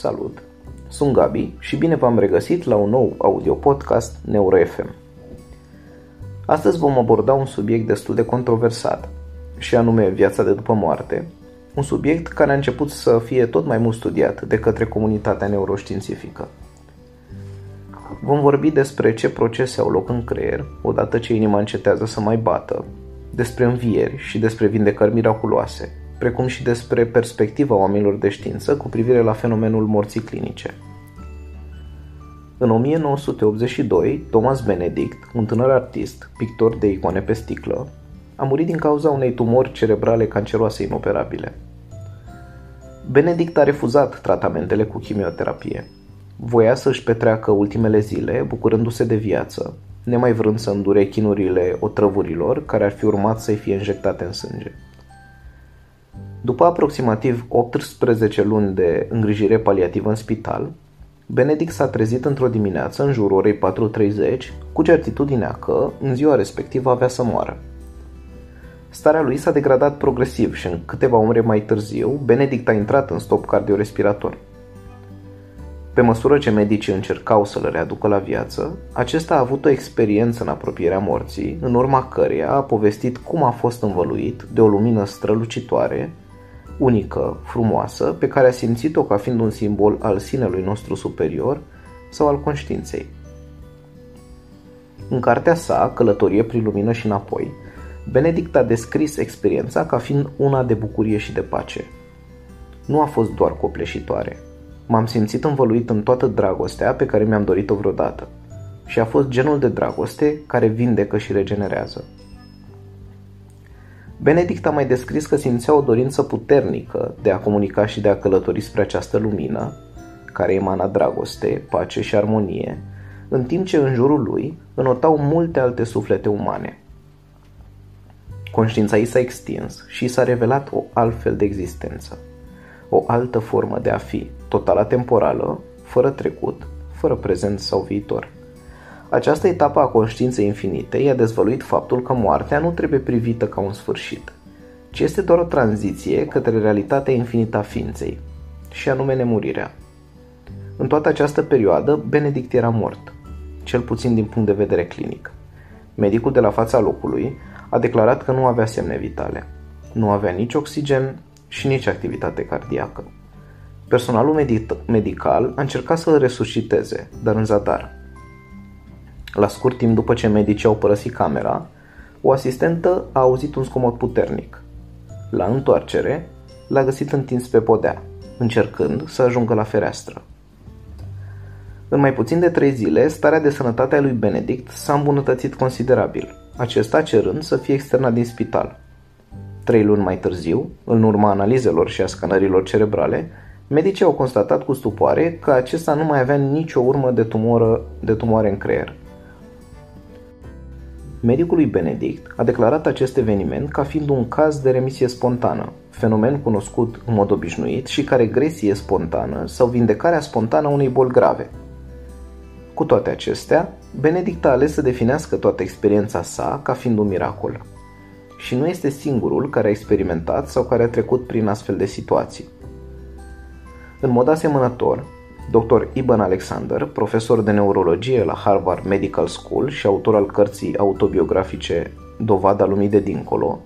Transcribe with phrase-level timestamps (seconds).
[0.00, 0.42] Salut!
[0.88, 4.94] Sunt Gabi și bine v-am regăsit la un nou audio podcast NeuroFM.
[6.46, 9.08] Astăzi vom aborda un subiect destul de controversat,
[9.58, 11.26] și anume viața de după moarte,
[11.74, 16.48] un subiect care a început să fie tot mai mult studiat de către comunitatea neuroștiințifică.
[18.22, 22.36] Vom vorbi despre ce procese au loc în creier odată ce inima încetează să mai
[22.36, 22.84] bată,
[23.30, 29.22] despre învieri și despre vindecări miraculoase, precum și despre perspectiva oamenilor de știință cu privire
[29.22, 30.74] la fenomenul morții clinice.
[32.58, 37.88] În 1982, Thomas Benedict, un tânăr artist, pictor de icoane pe sticlă,
[38.36, 41.54] a murit din cauza unei tumori cerebrale canceroase inoperabile.
[43.10, 45.86] Benedict a refuzat tratamentele cu chimioterapie.
[46.36, 52.84] Voia să-și petreacă ultimele zile bucurându-se de viață, nemai vrând să îndure chinurile otrăvurilor care
[52.84, 54.72] ar fi urmat să-i fie injectate în sânge.
[56.40, 60.72] După aproximativ 18 luni de îngrijire paliativă în spital,
[61.26, 63.62] Benedict s-a trezit într-o dimineață în jurul orei 4.30
[64.72, 67.56] cu certitudinea că, în ziua respectivă, avea să moară.
[68.88, 73.18] Starea lui s-a degradat progresiv și în câteva ore mai târziu, Benedict a intrat în
[73.18, 74.38] stop cardiorespirator.
[75.92, 80.48] Pe măsură ce medicii încercau să-l readucă la viață, acesta a avut o experiență în
[80.48, 86.12] apropierea morții, în urma căreia a povestit cum a fost învăluit de o lumină strălucitoare,
[86.80, 91.60] unică, frumoasă, pe care a simțit-o ca fiind un simbol al sinelui nostru superior
[92.10, 93.06] sau al conștiinței.
[95.08, 97.52] În cartea sa, Călătorie prin lumină și înapoi,
[98.10, 101.84] Benedict a descris experiența ca fiind una de bucurie și de pace.
[102.86, 104.36] Nu a fost doar copleșitoare.
[104.86, 108.28] M-am simțit învăluit în toată dragostea pe care mi-am dorit-o vreodată.
[108.86, 112.04] Și a fost genul de dragoste care vindecă și regenerează.
[114.22, 118.18] Benedict a mai descris că simțea o dorință puternică de a comunica și de a
[118.18, 119.72] călători spre această lumină,
[120.32, 122.82] care emana dragoste, pace și armonie,
[123.28, 126.78] în timp ce în jurul lui înotau multe alte suflete umane.
[128.50, 132.18] Conștiința ei s-a extins și s-a revelat o altfel de existență,
[132.88, 138.28] o altă formă de a fi, total atemporală, fără trecut, fără prezent sau viitor.
[139.10, 143.72] Această etapă a conștiinței infinite i-a dezvăluit faptul că moartea nu trebuie privită ca un
[143.72, 144.32] sfârșit,
[144.90, 148.18] ci este doar o tranziție către realitatea infinită a ființei,
[148.70, 149.74] și anume nemurirea.
[150.76, 153.14] În toată această perioadă, Benedict era mort,
[153.62, 155.32] cel puțin din punct de vedere clinic.
[155.94, 157.36] Medicul de la fața locului
[157.68, 159.46] a declarat că nu avea semne vitale.
[159.92, 163.04] Nu avea nici oxigen și nici activitate cardiacă.
[163.88, 164.46] Personalul
[164.86, 167.99] medical a încercat să îl resusciteze, dar în zadar.
[169.34, 171.66] La scurt timp după ce medicii au părăsit camera,
[172.20, 174.62] o asistentă a auzit un scomot puternic.
[175.30, 176.28] La întoarcere,
[176.68, 178.02] l-a găsit întins pe podea,
[178.38, 180.22] încercând să ajungă la fereastră.
[181.88, 186.34] În mai puțin de trei zile, starea de sănătate a lui Benedict s-a îmbunătățit considerabil,
[186.56, 188.78] acesta cerând să fie externat din spital.
[189.64, 193.30] Trei luni mai târziu, în urma analizelor și a scanărilor cerebrale,
[193.66, 198.14] medicii au constatat cu stupoare că acesta nu mai avea nicio urmă de, tumoră, de
[198.14, 198.94] tumoare în creier.
[201.22, 206.38] Medicul lui Benedict a declarat acest eveniment ca fiind un caz de remisie spontană, fenomen
[206.38, 211.50] cunoscut în mod obișnuit și ca regresie spontană sau vindecarea spontană a unei boli grave.
[212.74, 217.60] Cu toate acestea, Benedict a ales să definească toată experiența sa ca fiind un miracol.
[218.38, 222.44] Și nu este singurul care a experimentat sau care a trecut prin astfel de situații.
[224.00, 225.04] În mod asemănător,
[225.50, 225.82] Dr.
[225.92, 232.64] Iban Alexander, profesor de neurologie la Harvard Medical School și autor al cărții autobiografice Dovada
[232.64, 233.60] lumii de dincolo,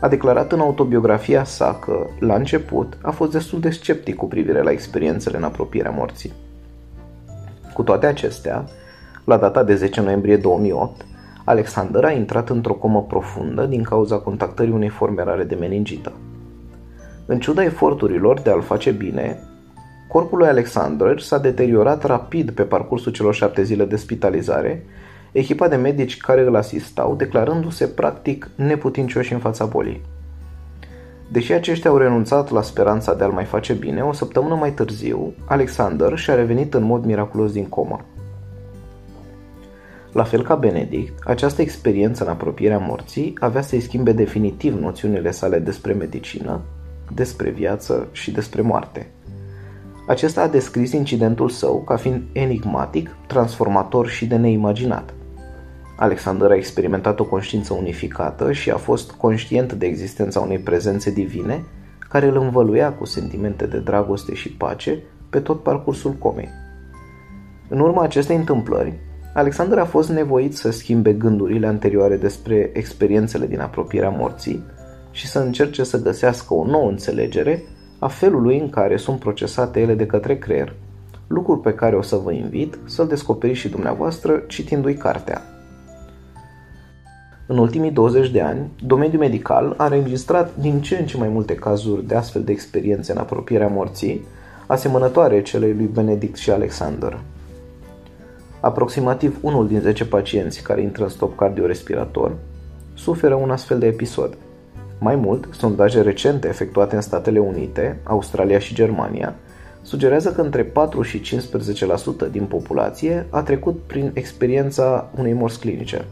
[0.00, 4.62] a declarat în autobiografia sa că, la început, a fost destul de sceptic cu privire
[4.62, 6.32] la experiențele în apropierea morții.
[7.74, 8.64] Cu toate acestea,
[9.24, 11.06] la data de 10 noiembrie 2008,
[11.44, 16.12] Alexander a intrat într-o comă profundă din cauza contactării unei forme rare de meningită.
[17.26, 19.38] În ciuda eforturilor de a-l face bine,
[20.12, 24.84] Corpul lui Alexander s-a deteriorat rapid pe parcursul celor șapte zile de spitalizare,
[25.32, 30.02] echipa de medici care îl asistau declarându-se practic neputincioși în fața bolii.
[31.28, 35.34] Deși aceștia au renunțat la speranța de a-l mai face bine, o săptămână mai târziu,
[35.44, 38.00] Alexander și-a revenit în mod miraculos din comă.
[40.12, 45.58] La fel ca Benedict, această experiență în apropierea morții avea să-i schimbe definitiv noțiunile sale
[45.58, 46.60] despre medicină,
[47.14, 49.06] despre viață și despre moarte–
[50.10, 55.14] acesta a descris incidentul său ca fiind enigmatic, transformator și de neimaginat.
[55.96, 61.64] Alexander a experimentat o conștiință unificată și a fost conștient de existența unei prezențe divine
[62.08, 66.48] care îl învăluia cu sentimente de dragoste și pace pe tot parcursul comei.
[67.68, 68.98] În urma acestei întâmplări,
[69.34, 74.64] Alexander a fost nevoit să schimbe gândurile anterioare despre experiențele din apropierea morții
[75.10, 77.62] și să încerce să găsească o nouă înțelegere
[78.00, 80.74] a felului în care sunt procesate ele de către creier,
[81.26, 85.42] lucruri pe care o să vă invit să-l descoperiți și dumneavoastră citindu-i cartea.
[87.46, 91.54] În ultimii 20 de ani, domeniul medical a înregistrat din ce în ce mai multe
[91.54, 94.24] cazuri de astfel de experiențe în apropierea morții,
[94.66, 97.20] asemănătoare celei lui Benedict și Alexander.
[98.60, 102.32] Aproximativ unul din 10 pacienți care intră în stop cardiorespirator
[102.94, 104.36] suferă un astfel de episod.
[105.02, 109.34] Mai mult, sondaje recente efectuate în Statele Unite, Australia și Germania
[109.82, 111.20] sugerează că între 4 și
[112.26, 116.04] 15% din populație a trecut prin experiența unei morți clinice.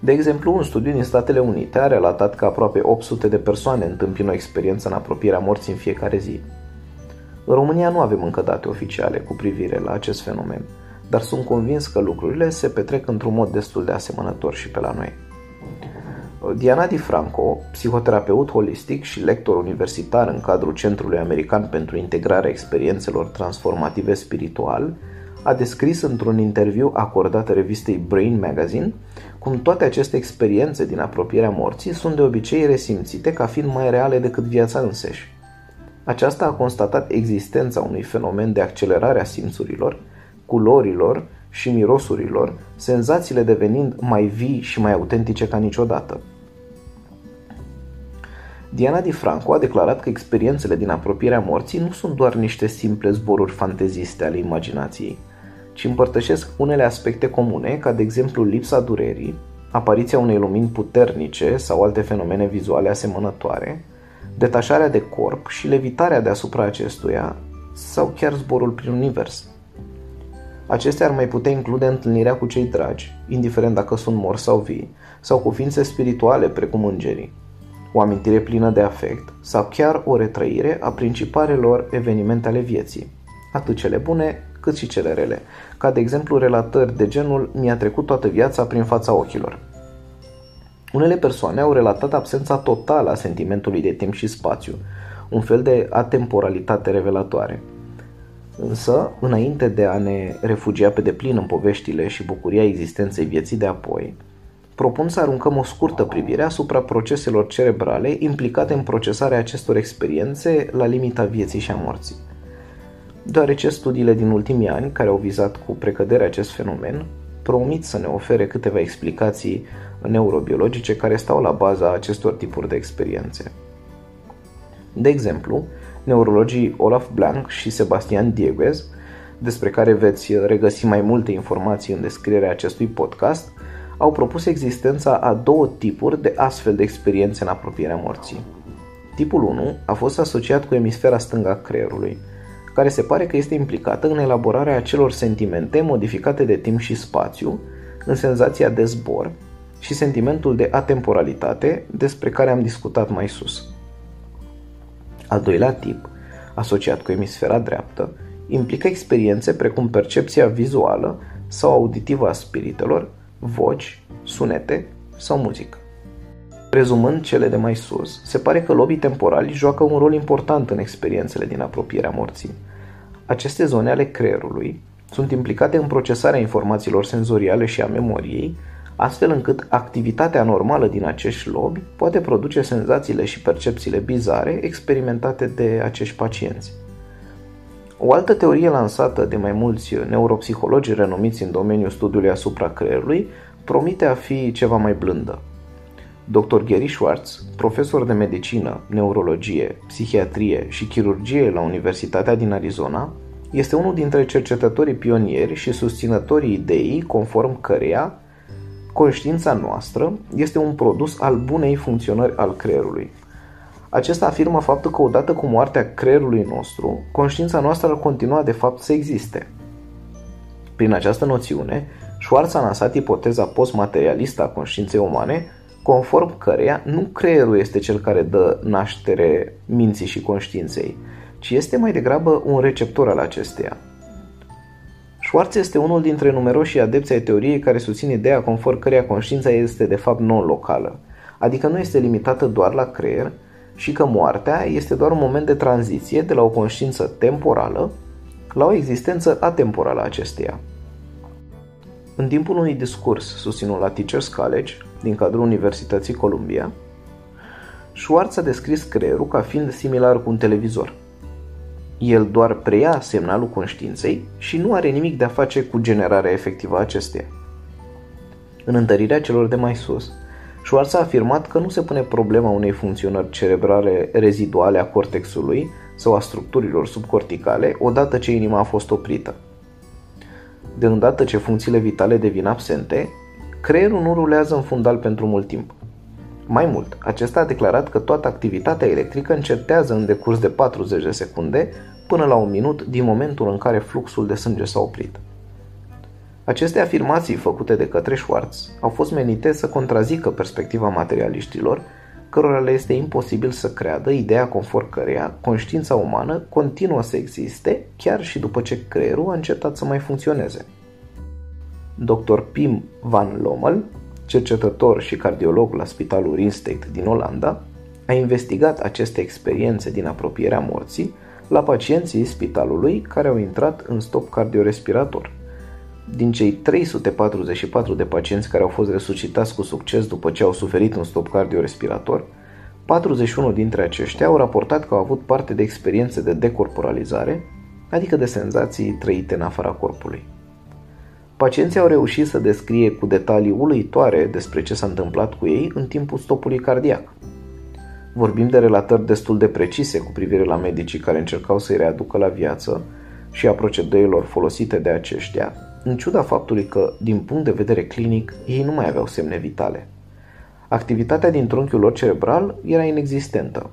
[0.00, 4.30] De exemplu, un studiu din Statele Unite a relatat că aproape 800 de persoane întâmpină
[4.30, 6.40] o experiență în apropierea morții în fiecare zi.
[7.44, 10.62] În România nu avem încă date oficiale cu privire la acest fenomen,
[11.10, 14.92] dar sunt convins că lucrurile se petrec într-un mod destul de asemănător și pe la
[14.92, 15.27] noi.
[16.56, 23.26] Diana Di Franco, psihoterapeut holistic și lector universitar în cadrul Centrului American pentru Integrarea Experiențelor
[23.26, 24.94] Transformative Spiritual,
[25.42, 28.94] a descris într-un interviu acordat revistei Brain Magazine
[29.38, 34.18] cum toate aceste experiențe din apropierea morții sunt de obicei resimțite ca fiind mai reale
[34.18, 35.36] decât viața însăși.
[36.04, 40.00] Aceasta a constatat existența unui fenomen de accelerare a simțurilor,
[40.46, 46.20] culorilor și mirosurilor, senzațiile devenind mai vii și mai autentice ca niciodată.
[48.78, 53.10] Diana Di Franco a declarat că experiențele din apropierea morții nu sunt doar niște simple
[53.10, 55.18] zboruri fanteziste ale imaginației,
[55.72, 59.34] ci împărtășesc unele aspecte comune, ca de exemplu lipsa durerii,
[59.70, 63.84] apariția unei lumini puternice sau alte fenomene vizuale asemănătoare,
[64.36, 67.36] detașarea de corp și levitarea deasupra acestuia
[67.74, 69.48] sau chiar zborul prin univers.
[70.66, 74.94] Acestea ar mai putea include întâlnirea cu cei dragi, indiferent dacă sunt morți sau vii,
[75.20, 77.32] sau cu ființe spirituale precum îngerii,
[77.92, 83.10] o amintire plină de afect sau chiar o retrăire a principalelor evenimente ale vieții,
[83.52, 85.42] atât cele bune cât și cele rele,
[85.78, 89.58] ca de exemplu relatări de genul mi-a trecut toată viața prin fața ochilor.
[90.92, 94.74] Unele persoane au relatat absența totală a sentimentului de timp și spațiu,
[95.30, 97.62] un fel de atemporalitate revelatoare.
[98.56, 103.66] Însă, înainte de a ne refugia pe deplin în poveștile și bucuria existenței vieții de
[103.66, 104.14] apoi,
[104.78, 110.86] propun să aruncăm o scurtă privire asupra proceselor cerebrale implicate în procesarea acestor experiențe la
[110.86, 112.16] limita vieții și a morții.
[113.22, 117.06] Deoarece studiile din ultimii ani, care au vizat cu precădere acest fenomen,
[117.42, 119.64] promit să ne ofere câteva explicații
[120.02, 123.52] neurobiologice care stau la baza acestor tipuri de experiențe.
[124.92, 125.64] De exemplu,
[126.04, 128.84] neurologii Olaf Blanc și Sebastian Dieguez,
[129.38, 133.52] despre care veți regăsi mai multe informații în descrierea acestui podcast,
[133.98, 138.40] au propus existența a două tipuri de astfel de experiențe în apropierea morții.
[139.14, 142.18] Tipul 1 a fost asociat cu emisfera stângă a creierului,
[142.74, 147.60] care se pare că este implicată în elaborarea acelor sentimente modificate de timp și spațiu,
[148.04, 149.30] în senzația de zbor
[149.78, 153.64] și sentimentul de atemporalitate despre care am discutat mai sus.
[155.28, 156.08] Al doilea tip,
[156.54, 158.12] asociat cu emisfera dreaptă,
[158.46, 165.78] implică experiențe precum percepția vizuală sau auditivă a spiritelor, voci, sunete sau muzică.
[166.70, 170.78] Rezumând cele de mai sus, se pare că lobii temporali joacă un rol important în
[170.78, 172.50] experiențele din apropierea morții.
[173.26, 174.80] Aceste zone ale creierului
[175.10, 178.56] sunt implicate în procesarea informațiilor senzoriale și a memoriei,
[178.96, 185.80] astfel încât activitatea normală din acești lobi poate produce senzațiile și percepțiile bizare experimentate de
[185.84, 186.72] acești pacienți.
[188.00, 193.26] O altă teorie lansată de mai mulți neuropsihologi renumiți în domeniul studiului asupra creierului
[193.64, 195.38] promite a fi ceva mai blândă.
[196.24, 196.62] Dr.
[196.64, 203.12] Gary Schwartz, profesor de medicină, neurologie, psihiatrie și chirurgie la Universitatea din Arizona,
[203.50, 208.18] este unul dintre cercetătorii pionieri și susținătorii ideii conform căreia
[208.92, 213.10] conștiința noastră este un produs al bunei funcționări al creierului.
[213.90, 218.80] Acesta afirmă faptul că odată cu moartea creierului nostru, conștiința noastră ar continua de fapt
[218.80, 219.50] să existe.
[220.76, 221.88] Prin această noțiune,
[222.20, 225.46] Schwartz a lansat ipoteza postmaterialistă a conștiinței umane,
[225.82, 230.96] conform căreia nu creierul este cel care dă naștere minții și conștiinței,
[231.38, 233.76] ci este mai degrabă un receptor al acesteia.
[235.22, 239.86] Schwartz este unul dintre numeroșii adepți ai teoriei care susține ideea conform căreia conștiința este
[239.86, 240.98] de fapt non-locală,
[241.38, 243.32] adică nu este limitată doar la creier,
[243.78, 247.90] și că moartea este doar un moment de tranziție de la o conștiință temporală
[248.54, 250.60] la o existență atemporală a acesteia.
[252.16, 256.70] În timpul unui discurs susținut la Teachers College, din cadrul Universității Columbia,
[257.94, 260.92] Schwartz a descris creierul ca fiind similar cu un televizor.
[261.98, 266.76] El doar preia semnalul conștiinței și nu are nimic de a face cu generarea efectivă
[266.76, 267.26] a acesteia.
[268.64, 270.12] În întărirea celor de mai sus,
[270.68, 276.14] Schwartz a afirmat că nu se pune problema unei funcționări cerebrale reziduale a cortexului sau
[276.14, 279.34] a structurilor subcorticale odată ce inima a fost oprită.
[280.78, 283.08] De îndată ce funcțiile vitale devin absente,
[283.62, 285.74] creierul nu rulează în fundal pentru mult timp.
[286.46, 291.10] Mai mult, acesta a declarat că toată activitatea electrică încetează în decurs de 40 de
[291.10, 291.68] secunde
[292.06, 295.18] până la un minut din momentul în care fluxul de sânge s-a oprit.
[296.48, 301.82] Aceste afirmații făcute de către Schwartz au fost menite să contrazică perspectiva materialiștilor,
[302.28, 308.24] cărora le este imposibil să creadă ideea conform căreia conștiința umană continuă să existe chiar
[308.24, 310.64] și după ce creierul a încetat să mai funcționeze.
[311.94, 312.38] Dr.
[312.52, 313.84] Pim van Lommel,
[314.24, 317.62] cercetător și cardiolog la Spitalul Rinstedt din Olanda,
[318.06, 321.14] a investigat aceste experiențe din apropierea morții
[321.48, 325.36] la pacienții spitalului care au intrat în stop cardiorespirator.
[326.14, 330.96] Din cei 344 de pacienți care au fost resuscitați cu succes după ce au suferit
[330.96, 332.24] un stop cardiorespirator,
[332.84, 337.42] 41 dintre aceștia au raportat că au avut parte de experiențe de decorporalizare,
[337.90, 340.24] adică de senzații trăite în afara corpului.
[341.36, 345.86] Pacienții au reușit să descrie cu detalii uluitoare despre ce s-a întâmplat cu ei în
[345.86, 347.12] timpul stopului cardiac.
[348.14, 352.28] Vorbim de relatări destul de precise cu privire la medicii care încercau să-i readucă la
[352.28, 352.82] viață
[353.30, 355.52] și a procedeilor folosite de aceștia,
[355.84, 359.88] în ciuda faptului că, din punct de vedere clinic, ei nu mai aveau semne vitale.
[360.68, 363.70] Activitatea din trunchiul lor cerebral era inexistentă.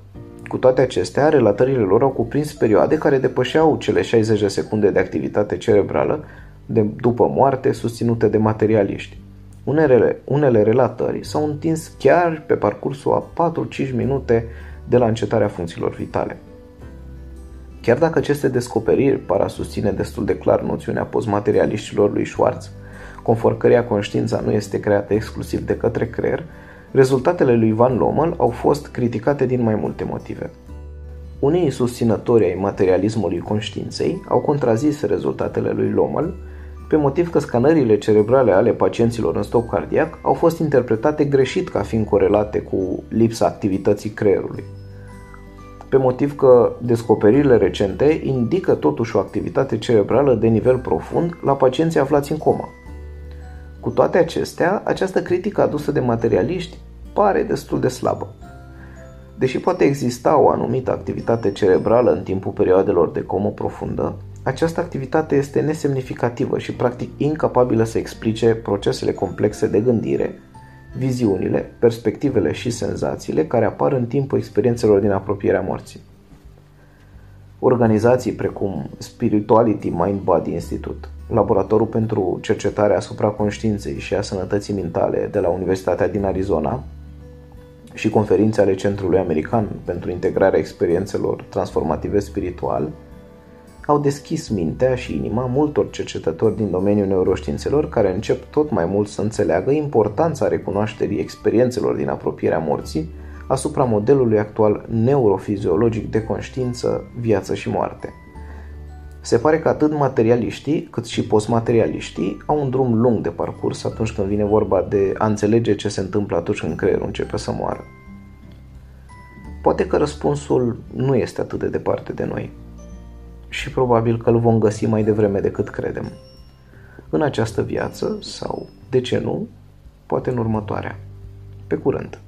[0.48, 4.98] Cu toate acestea, relatările lor au cuprins perioade care depășeau cele 60 de secunde de
[4.98, 6.24] activitate cerebrală
[6.66, 9.18] de după moarte susținute de materialiști.
[9.64, 13.52] Unele, unele relatări s-au întins chiar pe parcursul a
[13.88, 14.44] 4-5 minute
[14.88, 16.36] de la încetarea funcțiilor vitale.
[17.86, 22.70] Chiar dacă aceste descoperiri par a susține destul de clar noțiunea postmaterialiștilor lui Schwartz,
[23.22, 26.44] conform căreia conștiința nu este creată exclusiv de către creier,
[26.90, 30.50] rezultatele lui Van Lommel au fost criticate din mai multe motive.
[31.38, 36.34] Unii susținători ai materialismului conștiinței au contrazis rezultatele lui Lommel,
[36.88, 41.82] pe motiv că scanările cerebrale ale pacienților în stop cardiac au fost interpretate greșit ca
[41.82, 44.64] fiind corelate cu lipsa activității creierului
[45.88, 52.00] pe motiv că descoperirile recente indică totuși o activitate cerebrală de nivel profund la pacienții
[52.00, 52.68] aflați în coma.
[53.80, 56.76] Cu toate acestea, această critică adusă de materialiști
[57.12, 58.34] pare destul de slabă.
[59.38, 65.36] Deși poate exista o anumită activitate cerebrală în timpul perioadelor de comă profundă, această activitate
[65.36, 70.40] este nesemnificativă și practic incapabilă să explice procesele complexe de gândire
[70.98, 76.00] viziunile, perspectivele și senzațiile care apar în timpul experiențelor din apropierea morții.
[77.58, 85.28] Organizații precum Spirituality Mind Body Institute, Laboratorul pentru cercetare asupra conștiinței și a sănătății mentale
[85.32, 86.82] de la Universitatea din Arizona
[87.94, 92.90] și conferințe ale Centrului American pentru integrarea experiențelor transformative spiritual–
[93.86, 99.08] au deschis mintea și inima multor cercetători din domeniul neuroștiințelor care încep tot mai mult
[99.08, 103.10] să înțeleagă importanța recunoașterii experiențelor din apropierea morții
[103.48, 108.12] asupra modelului actual neurofiziologic de conștiință, viață și moarte.
[109.20, 114.12] Se pare că atât materialiștii cât și postmaterialiștii au un drum lung de parcurs atunci
[114.12, 117.84] când vine vorba de a înțelege ce se întâmplă atunci când creierul începe să moară.
[119.62, 122.50] Poate că răspunsul nu este atât de departe de noi
[123.48, 126.12] și probabil că îl vom găsi mai devreme decât credem.
[127.10, 129.48] În această viață sau, de ce nu,
[130.06, 130.98] poate în următoarea.
[131.66, 132.20] Pe curând!